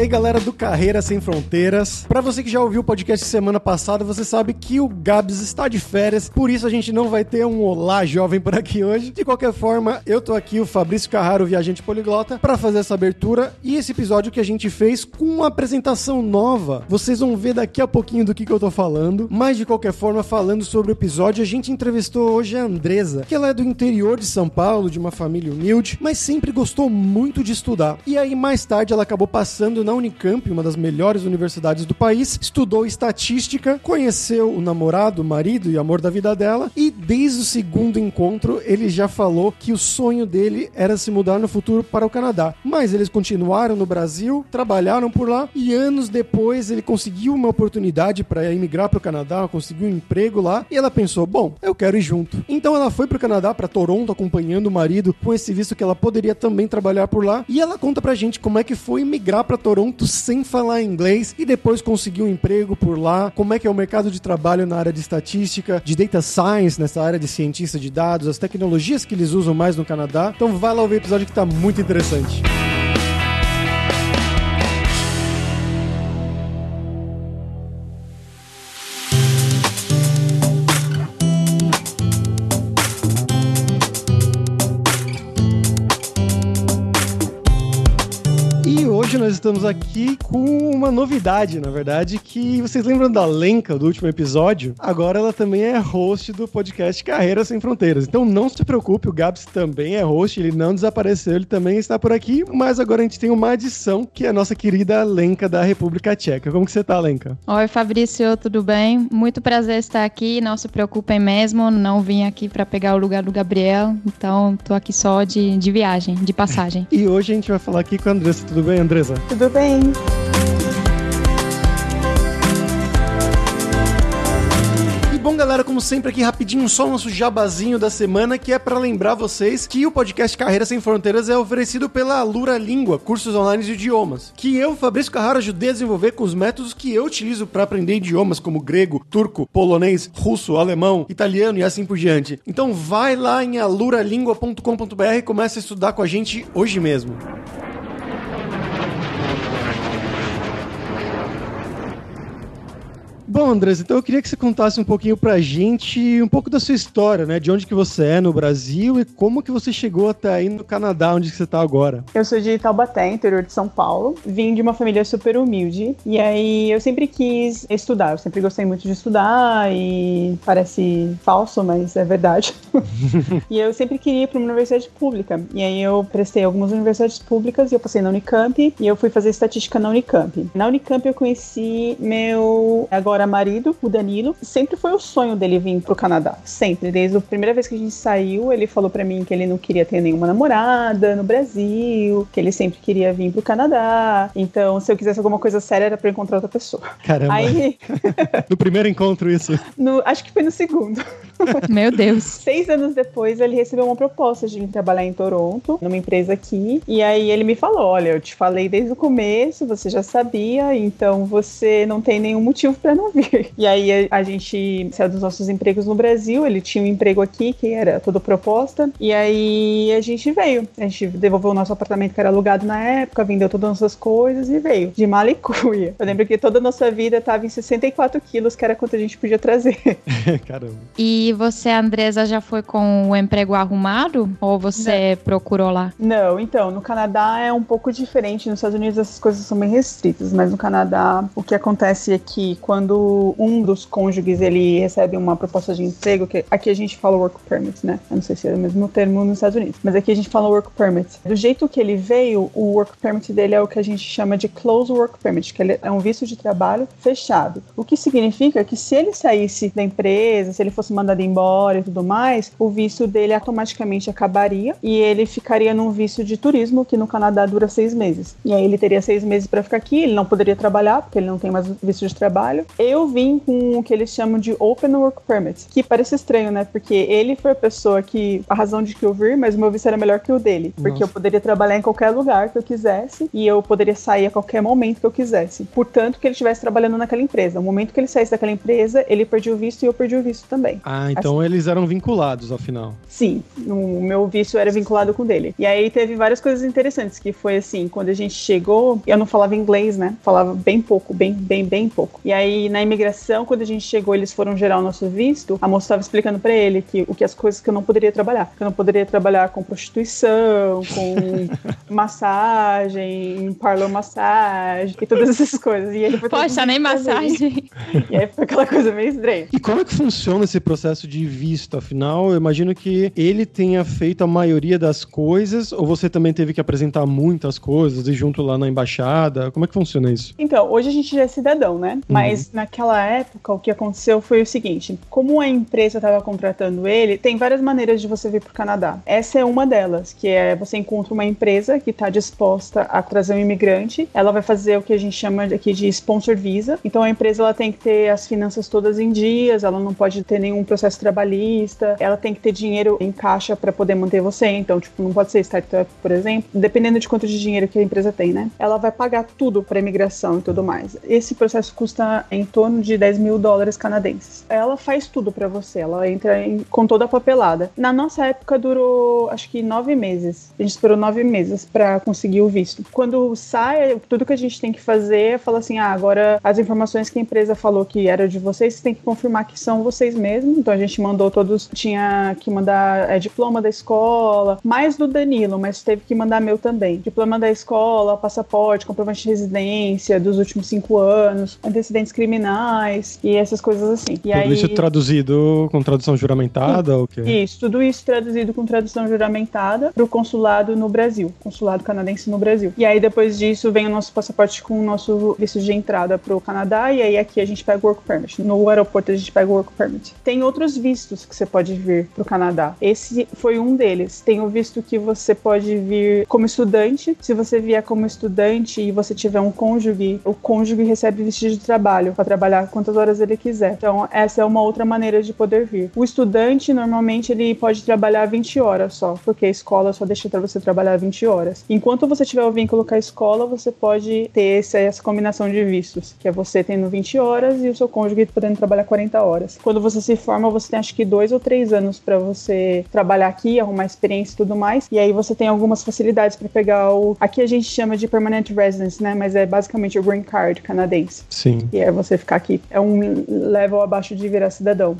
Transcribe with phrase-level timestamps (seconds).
[0.00, 2.06] aí, galera do Carreira Sem Fronteiras.
[2.08, 5.68] Para você que já ouviu o podcast semana passada, você sabe que o Gabs está
[5.68, 9.10] de férias, por isso a gente não vai ter um Olá Jovem por aqui hoje.
[9.10, 13.54] De qualquer forma, eu tô aqui, o Fabrício Carraro, viajante poliglota, para fazer essa abertura
[13.62, 16.82] e esse episódio que a gente fez com uma apresentação nova.
[16.88, 19.92] Vocês vão ver daqui a pouquinho do que, que eu tô falando, mas de qualquer
[19.92, 23.62] forma, falando sobre o episódio, a gente entrevistou hoje a Andresa, que ela é do
[23.62, 27.98] interior de São Paulo, de uma família humilde, mas sempre gostou muito de estudar.
[28.06, 32.38] E aí, mais tarde, ela acabou passando na Unicamp, uma das melhores universidades do país,
[32.40, 37.44] estudou estatística, conheceu o namorado, o marido e amor da vida dela, e desde o
[37.44, 42.06] segundo encontro ele já falou que o sonho dele era se mudar no futuro para
[42.06, 42.54] o Canadá.
[42.64, 48.22] Mas eles continuaram no Brasil, trabalharam por lá e anos depois ele conseguiu uma oportunidade
[48.22, 51.96] para emigrar para o Canadá, conseguiu um emprego lá e ela pensou: bom, eu quero
[51.96, 52.44] ir junto.
[52.48, 55.82] Então ela foi para o Canadá, para Toronto, acompanhando o marido com esse visto que
[55.82, 57.44] ela poderia também trabalhar por lá.
[57.48, 59.69] E ela conta pra gente como é que foi migrar para Toronto
[60.06, 63.74] sem falar inglês e depois conseguir um emprego por lá, como é que é o
[63.74, 67.90] mercado de trabalho na área de estatística, de data science, nessa área de cientista de
[67.90, 70.32] dados, as tecnologias que eles usam mais no Canadá.
[70.34, 72.42] Então vai lá ouvir o episódio que tá muito interessante.
[72.42, 72.79] hoje
[89.20, 94.08] nós estamos aqui com uma novidade, na verdade, que vocês lembram da Lenka do último
[94.08, 94.74] episódio?
[94.78, 98.08] Agora ela também é host do podcast Carreira Sem Fronteiras.
[98.08, 101.98] Então não se preocupe, o Gabs também é host, ele não desapareceu, ele também está
[101.98, 105.50] por aqui, mas agora a gente tem uma adição, que é a nossa querida Lenka
[105.50, 106.50] da República Tcheca.
[106.50, 107.36] Como que você tá, Lenka?
[107.46, 109.06] Oi, Fabrício, tudo bem?
[109.12, 113.22] Muito prazer estar aqui, não se preocupem mesmo, não vim aqui para pegar o lugar
[113.22, 116.86] do Gabriel, então tô aqui só de, de viagem, de passagem.
[116.90, 119.09] e hoje a gente vai falar aqui com a Andressa, tudo bem, Andressa?
[119.28, 119.92] Tudo bem.
[125.30, 128.78] bom, galera, como sempre aqui rapidinho, só o nosso jabazinho da semana, que é para
[128.78, 133.62] lembrar vocês que o podcast Carreira Sem Fronteiras é oferecido pela Lura Língua, cursos online
[133.62, 137.46] de idiomas, que eu, Fabrício Carraro, ajudei a desenvolver com os métodos que eu utilizo
[137.46, 142.40] para aprender idiomas como grego, turco, polonês, russo, alemão, italiano e assim por diante.
[142.46, 147.14] Então vai lá em aluralingua.com.br e comece a estudar com a gente hoje mesmo.
[153.30, 156.58] Bom, Andrés, então eu queria que você contasse um pouquinho pra gente um pouco da
[156.58, 157.38] sua história, né?
[157.38, 160.64] De onde que você é no Brasil e como que você chegou até aí no
[160.64, 162.02] Canadá, onde que você tá agora.
[162.12, 164.16] Eu sou de Taubaté, interior de São Paulo.
[164.26, 168.10] Vim de uma família super humilde e aí eu sempre quis estudar.
[168.10, 172.52] Eu sempre gostei muito de estudar e parece falso, mas é verdade.
[173.48, 175.40] e eu sempre queria ir para uma universidade pública.
[175.54, 179.08] E aí eu prestei algumas universidades públicas e eu passei na Unicamp e eu fui
[179.08, 180.50] fazer estatística na Unicamp.
[180.52, 185.58] Na Unicamp eu conheci meu agora agora marido, o Danilo, sempre foi o sonho dele
[185.58, 186.38] vir pro Canadá.
[186.44, 186.90] Sempre.
[186.90, 189.58] Desde a primeira vez que a gente saiu, ele falou para mim que ele não
[189.58, 194.30] queria ter nenhuma namorada no Brasil, que ele sempre queria vir pro Canadá.
[194.34, 196.82] Então, se eu quisesse alguma coisa séria, era pra encontrar outra pessoa.
[197.04, 197.34] Caramba.
[197.34, 197.78] Aí...
[198.48, 199.58] no primeiro encontro, isso?
[199.76, 201.02] No, acho que foi no segundo.
[201.68, 202.24] Meu Deus.
[202.24, 206.82] Seis anos depois, ele recebeu uma proposta de vir trabalhar em Toronto, numa empresa aqui.
[206.86, 210.74] E aí ele me falou: Olha, eu te falei desde o começo, você já sabia,
[210.76, 213.50] então você não tem nenhum motivo para não vir.
[213.56, 217.20] E aí a, a gente saiu dos nossos empregos no Brasil, ele tinha um emprego
[217.20, 218.90] aqui, que era toda proposta.
[218.98, 220.66] E aí a gente veio.
[220.78, 223.96] A gente devolveu o nosso apartamento que era alugado na época, vendeu todas as nossas
[223.96, 224.88] coisas e veio.
[224.88, 225.94] De malicuia.
[225.98, 228.98] Eu lembro que toda a nossa vida estava em 64 quilos, que era quanto a
[228.98, 229.76] gente podia trazer.
[230.46, 230.74] Caramba.
[230.98, 234.28] E você, Andresa, já foi com o emprego arrumado?
[234.40, 235.24] Ou você Não.
[235.24, 235.92] procurou lá?
[235.98, 238.48] Não, então, no Canadá é um pouco diferente.
[238.48, 242.18] Nos Estados Unidos essas coisas são bem restritas, mas no Canadá o que acontece é
[242.18, 242.99] que quando
[243.38, 247.36] um dos cônjuges ele recebe uma proposta de emprego, que aqui a gente fala work
[247.48, 247.98] permit, né?
[248.10, 250.28] Eu não sei se é o mesmo termo nos Estados Unidos, mas aqui a gente
[250.28, 251.08] fala work permit.
[251.24, 254.36] Do jeito que ele veio, o work permit dele é o que a gente chama
[254.36, 257.62] de close work permit, que é um visto de trabalho fechado.
[257.76, 261.82] O que significa que se ele saísse da empresa, se ele fosse mandado embora e
[261.82, 266.96] tudo mais, o visto dele automaticamente acabaria e ele ficaria num visto de turismo que
[266.96, 268.36] no Canadá dura seis meses.
[268.44, 271.26] E aí ele teria seis meses para ficar aqui, ele não poderia trabalhar porque ele
[271.26, 272.64] não tem mais visto de trabalho.
[272.78, 276.50] E eu vim com o que eles chamam de Open Work Permit, que parece estranho,
[276.50, 276.64] né?
[276.64, 279.70] Porque ele foi a pessoa que, a razão de que eu vir, mas o meu
[279.70, 280.72] visto era melhor que o dele.
[280.76, 281.04] Porque Nossa.
[281.04, 284.60] eu poderia trabalhar em qualquer lugar que eu quisesse e eu poderia sair a qualquer
[284.60, 285.64] momento que eu quisesse.
[285.64, 287.58] Portanto, que ele estivesse trabalhando naquela empresa.
[287.58, 290.22] No momento que ele saísse daquela empresa, ele perdia o visto e eu perdi o
[290.22, 290.80] visto também.
[290.84, 292.94] Ah, então eles eram vinculados, afinal.
[293.08, 295.54] Sim, o meu visto era vinculado com o dele.
[295.58, 299.26] E aí teve várias coisas interessantes, que foi assim, quando a gente chegou, eu não
[299.26, 300.16] falava inglês, né?
[300.22, 302.20] Falava bem pouco, bem, bem, bem pouco.
[302.24, 305.68] E aí na imigração, quando a gente chegou, eles foram gerar o nosso visto, a
[305.68, 308.52] moça estava explicando pra ele que o que as coisas que eu não poderia trabalhar.
[308.56, 311.48] Que eu não poderia trabalhar com prostituição, com
[311.92, 315.94] massagem, parlor massagem e todas essas coisas.
[315.94, 317.64] E ele foi Poxa, nem massagem.
[318.08, 319.48] E aí foi aquela coisa meio estranha.
[319.52, 321.76] E como é que funciona esse processo de visto?
[321.76, 326.54] Afinal, eu imagino que ele tenha feito a maioria das coisas, ou você também teve
[326.54, 329.50] que apresentar muitas coisas e junto lá na embaixada?
[329.50, 330.34] Como é que funciona isso?
[330.38, 332.00] Então, hoje a gente já é cidadão, né?
[332.08, 337.18] Mas naquela época, o que aconteceu foi o seguinte: como a empresa estava contratando ele,
[337.18, 338.98] tem várias maneiras de você vir para o Canadá.
[339.04, 343.34] Essa é uma delas, que é você encontra uma empresa que está disposta a trazer
[343.34, 344.08] um imigrante.
[344.14, 346.78] Ela vai fazer o que a gente chama aqui de sponsor visa.
[346.84, 350.22] Então a empresa ela tem que ter as finanças todas em dias, ela não pode
[350.22, 354.46] ter nenhum processo trabalhista, ela tem que ter dinheiro em caixa para poder manter você.
[354.46, 357.82] Então, tipo, não pode ser startup, por exemplo, dependendo de quanto de dinheiro que a
[357.82, 358.50] empresa tem, né?
[358.58, 360.96] Ela vai pagar tudo para imigração e tudo mais.
[361.04, 364.44] Esse processo custa em torno de 10 mil dólares canadenses.
[364.48, 367.70] Ela faz tudo para você, ela entra em- com toda a papelada.
[367.76, 370.50] Na nossa época durou, acho que nove meses.
[370.58, 372.84] A gente esperou nove meses para conseguir o visto.
[372.92, 376.58] Quando sai, tudo que a gente tem que fazer é falar assim: ah, agora as
[376.58, 380.14] informações que a empresa falou que era de vocês, têm que confirmar que são vocês
[380.14, 380.58] mesmos.
[380.58, 385.58] Então a gente mandou todos, tinha que mandar é, diploma da escola, mais do Danilo,
[385.58, 386.98] mas teve que mandar meu também.
[386.98, 392.39] Diploma da escola, passaporte, comprovante de residência dos últimos cinco anos, antecedentes criminais
[393.22, 394.14] e essas coisas assim.
[394.14, 394.52] E Tudo aí...
[394.52, 397.20] isso traduzido com tradução juramentada ou o quê?
[397.22, 402.38] Isso, tudo isso traduzido com tradução juramentada para o consulado no Brasil, consulado canadense no
[402.38, 402.72] Brasil.
[402.76, 406.34] E aí depois disso vem o nosso passaporte com o nosso visto de entrada para
[406.34, 408.42] o Canadá e aí aqui a gente pega o work permit.
[408.42, 410.14] No aeroporto a gente pega o work permit.
[410.24, 412.74] Tem outros vistos que você pode vir para o Canadá.
[412.80, 414.20] Esse foi um deles.
[414.20, 417.16] Tem o visto que você pode vir como estudante.
[417.20, 421.58] Se você vier como estudante e você tiver um cônjuge, o cônjuge recebe visto de
[421.58, 423.72] trabalho para trabalhar quantas horas ele quiser.
[423.72, 425.90] Então essa é uma outra maneira de poder vir.
[425.96, 430.38] O estudante normalmente ele pode trabalhar 20 horas só, porque a escola só deixa para
[430.38, 431.64] você trabalhar 20 horas.
[431.68, 435.64] Enquanto você tiver o vínculo com a escola, você pode ter essa, essa combinação de
[435.64, 439.58] vistos, que é você tendo 20 horas e o seu cônjuge podendo trabalhar 40 horas.
[439.60, 443.26] Quando você se forma, você tem acho que dois ou três anos para você trabalhar
[443.26, 444.86] aqui, arrumar experiência e tudo mais.
[444.90, 447.16] E aí você tem algumas facilidades para pegar o.
[447.18, 449.14] Aqui a gente chama de permanent residence, né?
[449.14, 451.24] Mas é basicamente o green card canadense.
[451.28, 451.68] Sim.
[451.72, 452.60] E é você ficar aqui.
[452.70, 454.96] É um level abaixo de virar cidadão.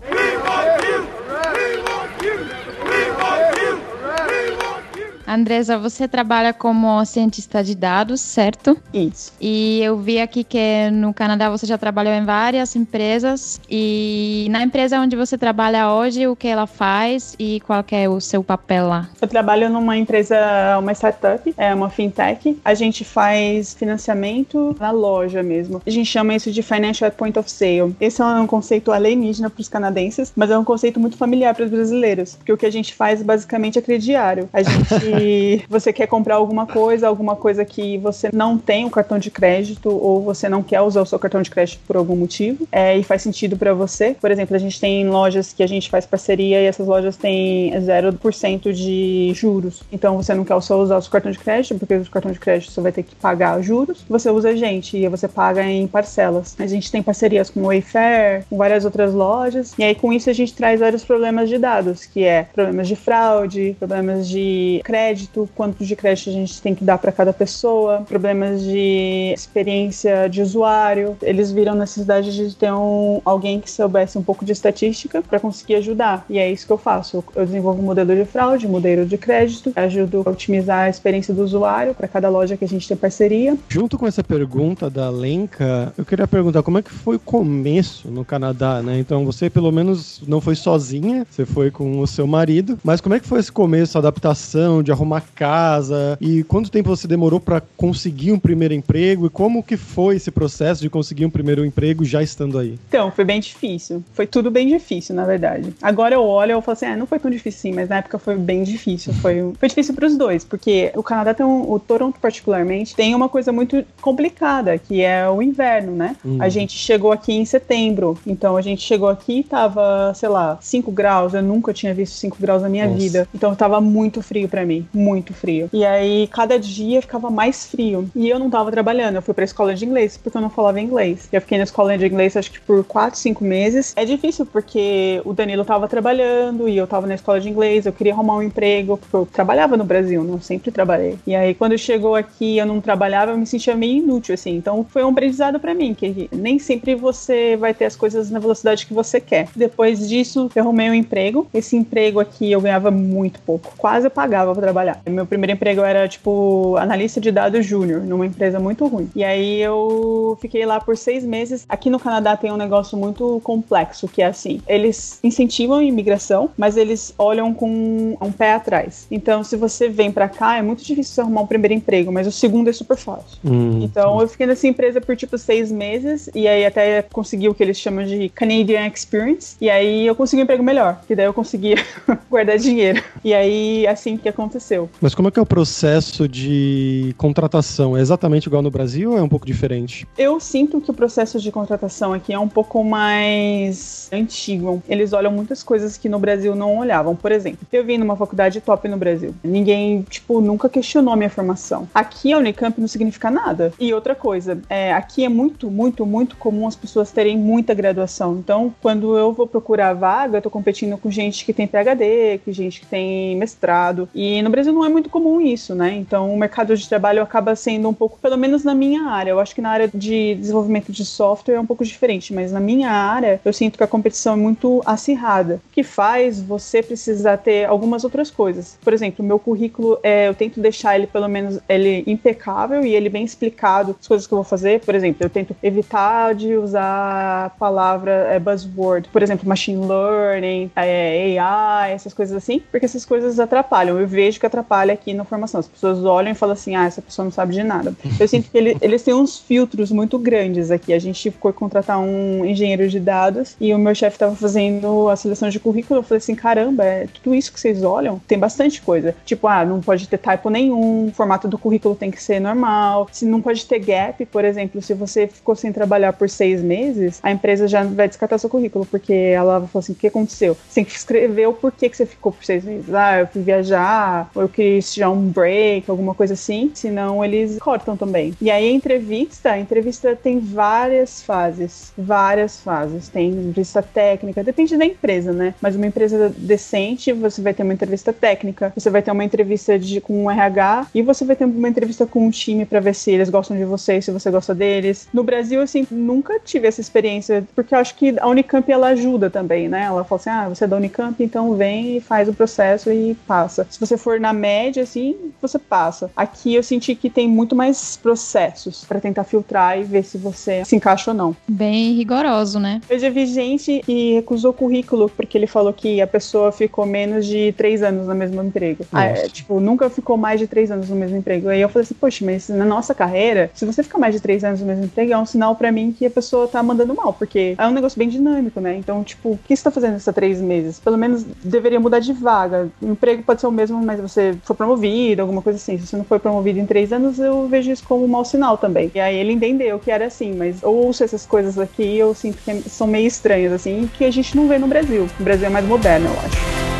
[5.33, 8.77] Andresa, você trabalha como cientista de dados, certo?
[8.93, 9.33] Isso.
[9.41, 13.61] E eu vi aqui que no Canadá você já trabalhou em várias empresas.
[13.71, 18.09] E na empresa onde você trabalha hoje, o que ela faz e qual que é
[18.09, 19.09] o seu papel lá?
[19.21, 20.37] Eu trabalho numa empresa,
[20.79, 22.59] uma startup, é uma fintech.
[22.65, 25.81] A gente faz financiamento na loja mesmo.
[25.87, 27.95] A gente chama isso de financial at point of sale.
[28.01, 31.65] Esse é um conceito alienígena para os canadenses, mas é um conceito muito familiar para
[31.65, 34.49] os brasileiros, porque o que a gente faz basicamente é crediário.
[34.53, 35.20] A gente,
[35.69, 39.91] você quer comprar alguma coisa, alguma coisa que você não tem o cartão de crédito
[39.91, 43.03] ou você não quer usar o seu cartão de crédito por algum motivo, é, e
[43.03, 44.17] faz sentido para você.
[44.21, 47.73] Por exemplo, a gente tem lojas que a gente faz parceria e essas lojas têm
[47.73, 49.83] 0% de juros.
[49.93, 52.39] Então você não quer só usar o seu cartão de crédito, porque o cartão de
[52.39, 54.05] crédito você vai ter que pagar juros.
[54.09, 56.57] Você usa a gente e você paga em parcelas.
[56.59, 60.31] A gente tem parcerias com o Wayfair, com várias outras lojas, e aí com isso
[60.31, 65.10] a gente traz vários problemas de dados, que é problemas de fraude, problemas de crédito,
[65.55, 70.43] quanto de crédito a gente tem que dar para cada pessoa, problemas de experiência de
[70.43, 71.17] usuário.
[71.23, 75.77] Eles viram necessidade de ter um, alguém que soubesse um pouco de estatística para conseguir
[75.77, 76.25] ajudar.
[76.29, 77.25] E é isso que eu faço.
[77.35, 81.43] Eu desenvolvo um modelo de fraude, modelo de crédito, ajudo a otimizar a experiência do
[81.43, 83.57] usuário para cada loja que a gente tem parceria.
[83.69, 88.09] Junto com essa pergunta da Lenka, eu queria perguntar como é que foi o começo
[88.11, 88.99] no Canadá, né?
[88.99, 93.15] Então você pelo menos não foi sozinha, você foi com o seu marido, mas como
[93.15, 96.17] é que foi esse começo, a adaptação de arrumar casa?
[96.21, 99.27] E quanto tempo você demorou para conseguir um primeiro emprego?
[99.27, 102.79] E como que foi esse processo de conseguir um primeiro emprego já estando aí?
[102.89, 104.03] Então, foi bem difícil.
[104.13, 105.75] Foi tudo bem difícil, na verdade.
[105.83, 108.19] Agora eu olho e falo assim, ah, não foi tão difícil sim, mas na época
[108.19, 109.13] foi bem difícil.
[109.15, 113.15] Foi, foi difícil para os dois, porque o Canadá tem um, o Toronto particularmente tem
[113.15, 116.17] uma coisa muito complicada, que é o inverno, né?
[116.25, 116.39] Uhum.
[116.41, 120.59] A gente chegou aqui em setembro, então a gente chegou aqui e tava, sei lá,
[120.61, 121.35] 5 graus.
[121.35, 122.99] Eu nunca tinha visto 5 graus na minha Nossa.
[122.99, 123.29] vida.
[123.35, 125.69] Então tava muito frio para mim, muito frio.
[125.73, 128.09] E aí cada dia ficava mais frio.
[128.15, 130.81] E eu não tava trabalhando, eu fui pra escola de inglês porque eu não falava
[130.81, 131.29] inglês.
[131.33, 133.93] Eu fiquei na escola de inglês acho que por 4, 5 meses.
[133.97, 137.93] É difícil porque o Danilo tava trabalhando e eu tava na escola de inglês, eu
[137.93, 141.19] queria arrumar um emprego, porque eu trabalhava no Brasil, não sempre trabalhei.
[141.27, 144.57] E aí quando chegou aqui eu não trabalhava, eu me sentia meio inútil assim.
[144.57, 148.39] Então foi um aprendizado para mim, que nem sempre você vai ter as coisas na
[148.39, 149.49] velocidade que você quer.
[149.55, 151.47] Depois disso, eu arrumei um emprego.
[151.53, 154.80] Esse emprego aqui eu ganhava muito pouco, quase eu pagava para trabalhar.
[155.09, 159.11] Meu primeiro emprego era tipo analista de dados júnior, numa empresa muito ruim.
[159.15, 161.65] E aí eu fiquei lá por seis meses.
[161.69, 166.51] Aqui no Canadá tem um negócio muito complexo, que é assim: eles incentivam a imigração,
[166.57, 169.07] mas eles olham com um pé atrás.
[169.11, 172.27] Então, se você vem para cá, é muito difícil você arrumar um primeiro emprego, mas
[172.27, 173.39] o segundo é super fácil.
[173.45, 177.55] Hum, então, eu fiquei nessa empresa por tipo seis meses, e aí até consegui o
[177.55, 181.27] que eles chamam de Canadian Experience, e aí eu consegui um emprego melhor, e daí
[181.27, 181.77] eu conseguia
[182.31, 183.03] guardar dinheiro.
[183.25, 184.60] E aí, assim que aconteceu.
[185.01, 187.97] Mas como é que é o processo de contratação?
[187.97, 190.07] É exatamente igual no Brasil ou é um pouco diferente?
[190.17, 194.83] Eu sinto que o processo de contratação aqui é um pouco mais antigo.
[194.89, 197.17] Eles olham muitas coisas que no Brasil não olhavam.
[197.17, 199.35] Por exemplo, eu vim numa faculdade top no Brasil.
[199.43, 201.89] Ninguém, tipo, nunca questionou a minha formação.
[201.95, 203.73] Aqui a Unicamp não significa nada.
[203.79, 208.37] E outra coisa, é, aqui é muito, muito, muito comum as pessoas terem muita graduação.
[208.39, 212.53] Então, quando eu vou procurar vaga, eu tô competindo com gente que tem PhD, com
[212.53, 214.09] gente que tem mestrado.
[214.15, 215.95] E no Brasil não é muito comum isso, né?
[215.95, 219.31] Então, o mercado de trabalho acaba sendo um pouco, pelo menos na minha área.
[219.31, 222.61] Eu acho que na área de desenvolvimento de software é um pouco diferente, mas na
[222.61, 227.67] minha área eu sinto que a competição é muito acirrada, que faz você precisar ter
[227.67, 228.79] algumas outras coisas.
[228.83, 232.95] Por exemplo, o meu currículo, é, eu tento deixar ele pelo menos ele impecável e
[232.95, 234.81] ele bem explicado as coisas que eu vou fazer.
[234.81, 240.71] Por exemplo, eu tento evitar de usar a palavra é, buzzword, por exemplo, machine learning,
[240.75, 243.99] é, AI, essas coisas assim, porque essas coisas atrapalham.
[243.99, 245.61] Eu vejo que atrapalha aqui na formação.
[245.61, 247.95] As pessoas olham e falam assim, ah, essa pessoa não sabe de nada.
[248.19, 250.93] Eu sinto que ele, eles têm uns filtros muito grandes aqui.
[250.93, 255.17] A gente foi contratar um engenheiro de dados e o meu chefe estava fazendo a
[255.17, 256.01] seleção de currículo.
[256.01, 258.21] Eu falei assim, caramba, é tudo isso que vocês olham?
[258.27, 259.15] Tem bastante coisa.
[259.25, 263.09] Tipo, ah, não pode ter typo nenhum, o formato do currículo tem que ser normal.
[263.13, 267.21] Se não pode ter gap, por exemplo, se você ficou sem trabalhar por seis meses,
[267.23, 270.55] a empresa já vai descartar seu currículo, porque ela vai falar assim, o que aconteceu?
[270.55, 272.93] Você tem que escrever o porquê que você ficou por seis meses.
[272.95, 276.71] Ah, eu fui viajar, ou eu quis tirar um break, alguma coisa assim.
[276.75, 278.35] Senão eles cortam também.
[278.41, 281.93] E aí a entrevista, a entrevista tem várias fases.
[281.97, 283.09] Várias fases.
[283.09, 285.55] Tem entrevista técnica, depende da empresa, né?
[285.61, 289.79] Mas uma empresa decente, você vai ter uma entrevista técnica, você vai ter uma entrevista
[289.79, 292.95] de, com um RH e você vai ter uma entrevista com um time para ver
[292.95, 295.09] se eles gostam de você, se você gosta deles.
[295.13, 299.31] No Brasil, assim, nunca tive essa experiência, porque eu acho que a Unicamp ela ajuda
[299.31, 299.85] também, né?
[299.85, 303.15] Ela fala assim: ah, você é da Unicamp, então vem e faz o processo e
[303.27, 303.67] passa.
[303.71, 306.11] Se você for na média, assim, você passa.
[306.15, 310.63] Aqui eu senti que tem muito mais processos para tentar filtrar e ver se você
[310.65, 311.35] se encaixa ou não.
[311.49, 312.83] Bem rigoroso, né?
[312.89, 317.25] Eu já vi gente que recusou currículo porque ele falou que a pessoa ficou menos
[317.27, 318.85] de três anos no mesmo emprego.
[318.93, 321.49] Ah, é, tipo, nunca ficou mais de três anos no mesmo emprego.
[321.49, 324.45] Aí eu falei assim, poxa, mas na nossa carreira, se você ficar mais de três
[324.45, 327.15] anos no mesmo emprego, é um sinal para mim que a pessoa tá mandando mal,
[327.15, 328.77] porque é um negócio bem dinâmico, né?
[328.77, 330.79] Então, tipo, o que você tá fazendo esses três meses?
[330.79, 332.69] Pelo menos deveria mudar de vaga.
[332.83, 334.10] O emprego pode ser o mesmo, mas você
[334.43, 335.79] foi promovido, alguma coisa assim.
[335.79, 338.59] Se você não foi promovido em três anos, eu vejo isso como um mau sinal
[338.59, 338.91] também.
[338.95, 342.69] E aí ele entendeu que era assim, mas ouço essas coisas aqui eu sinto que
[342.69, 345.09] são meio estranhas, assim, que a gente não vê no Brasil.
[345.19, 346.80] O Brasil é mais moderno, eu acho.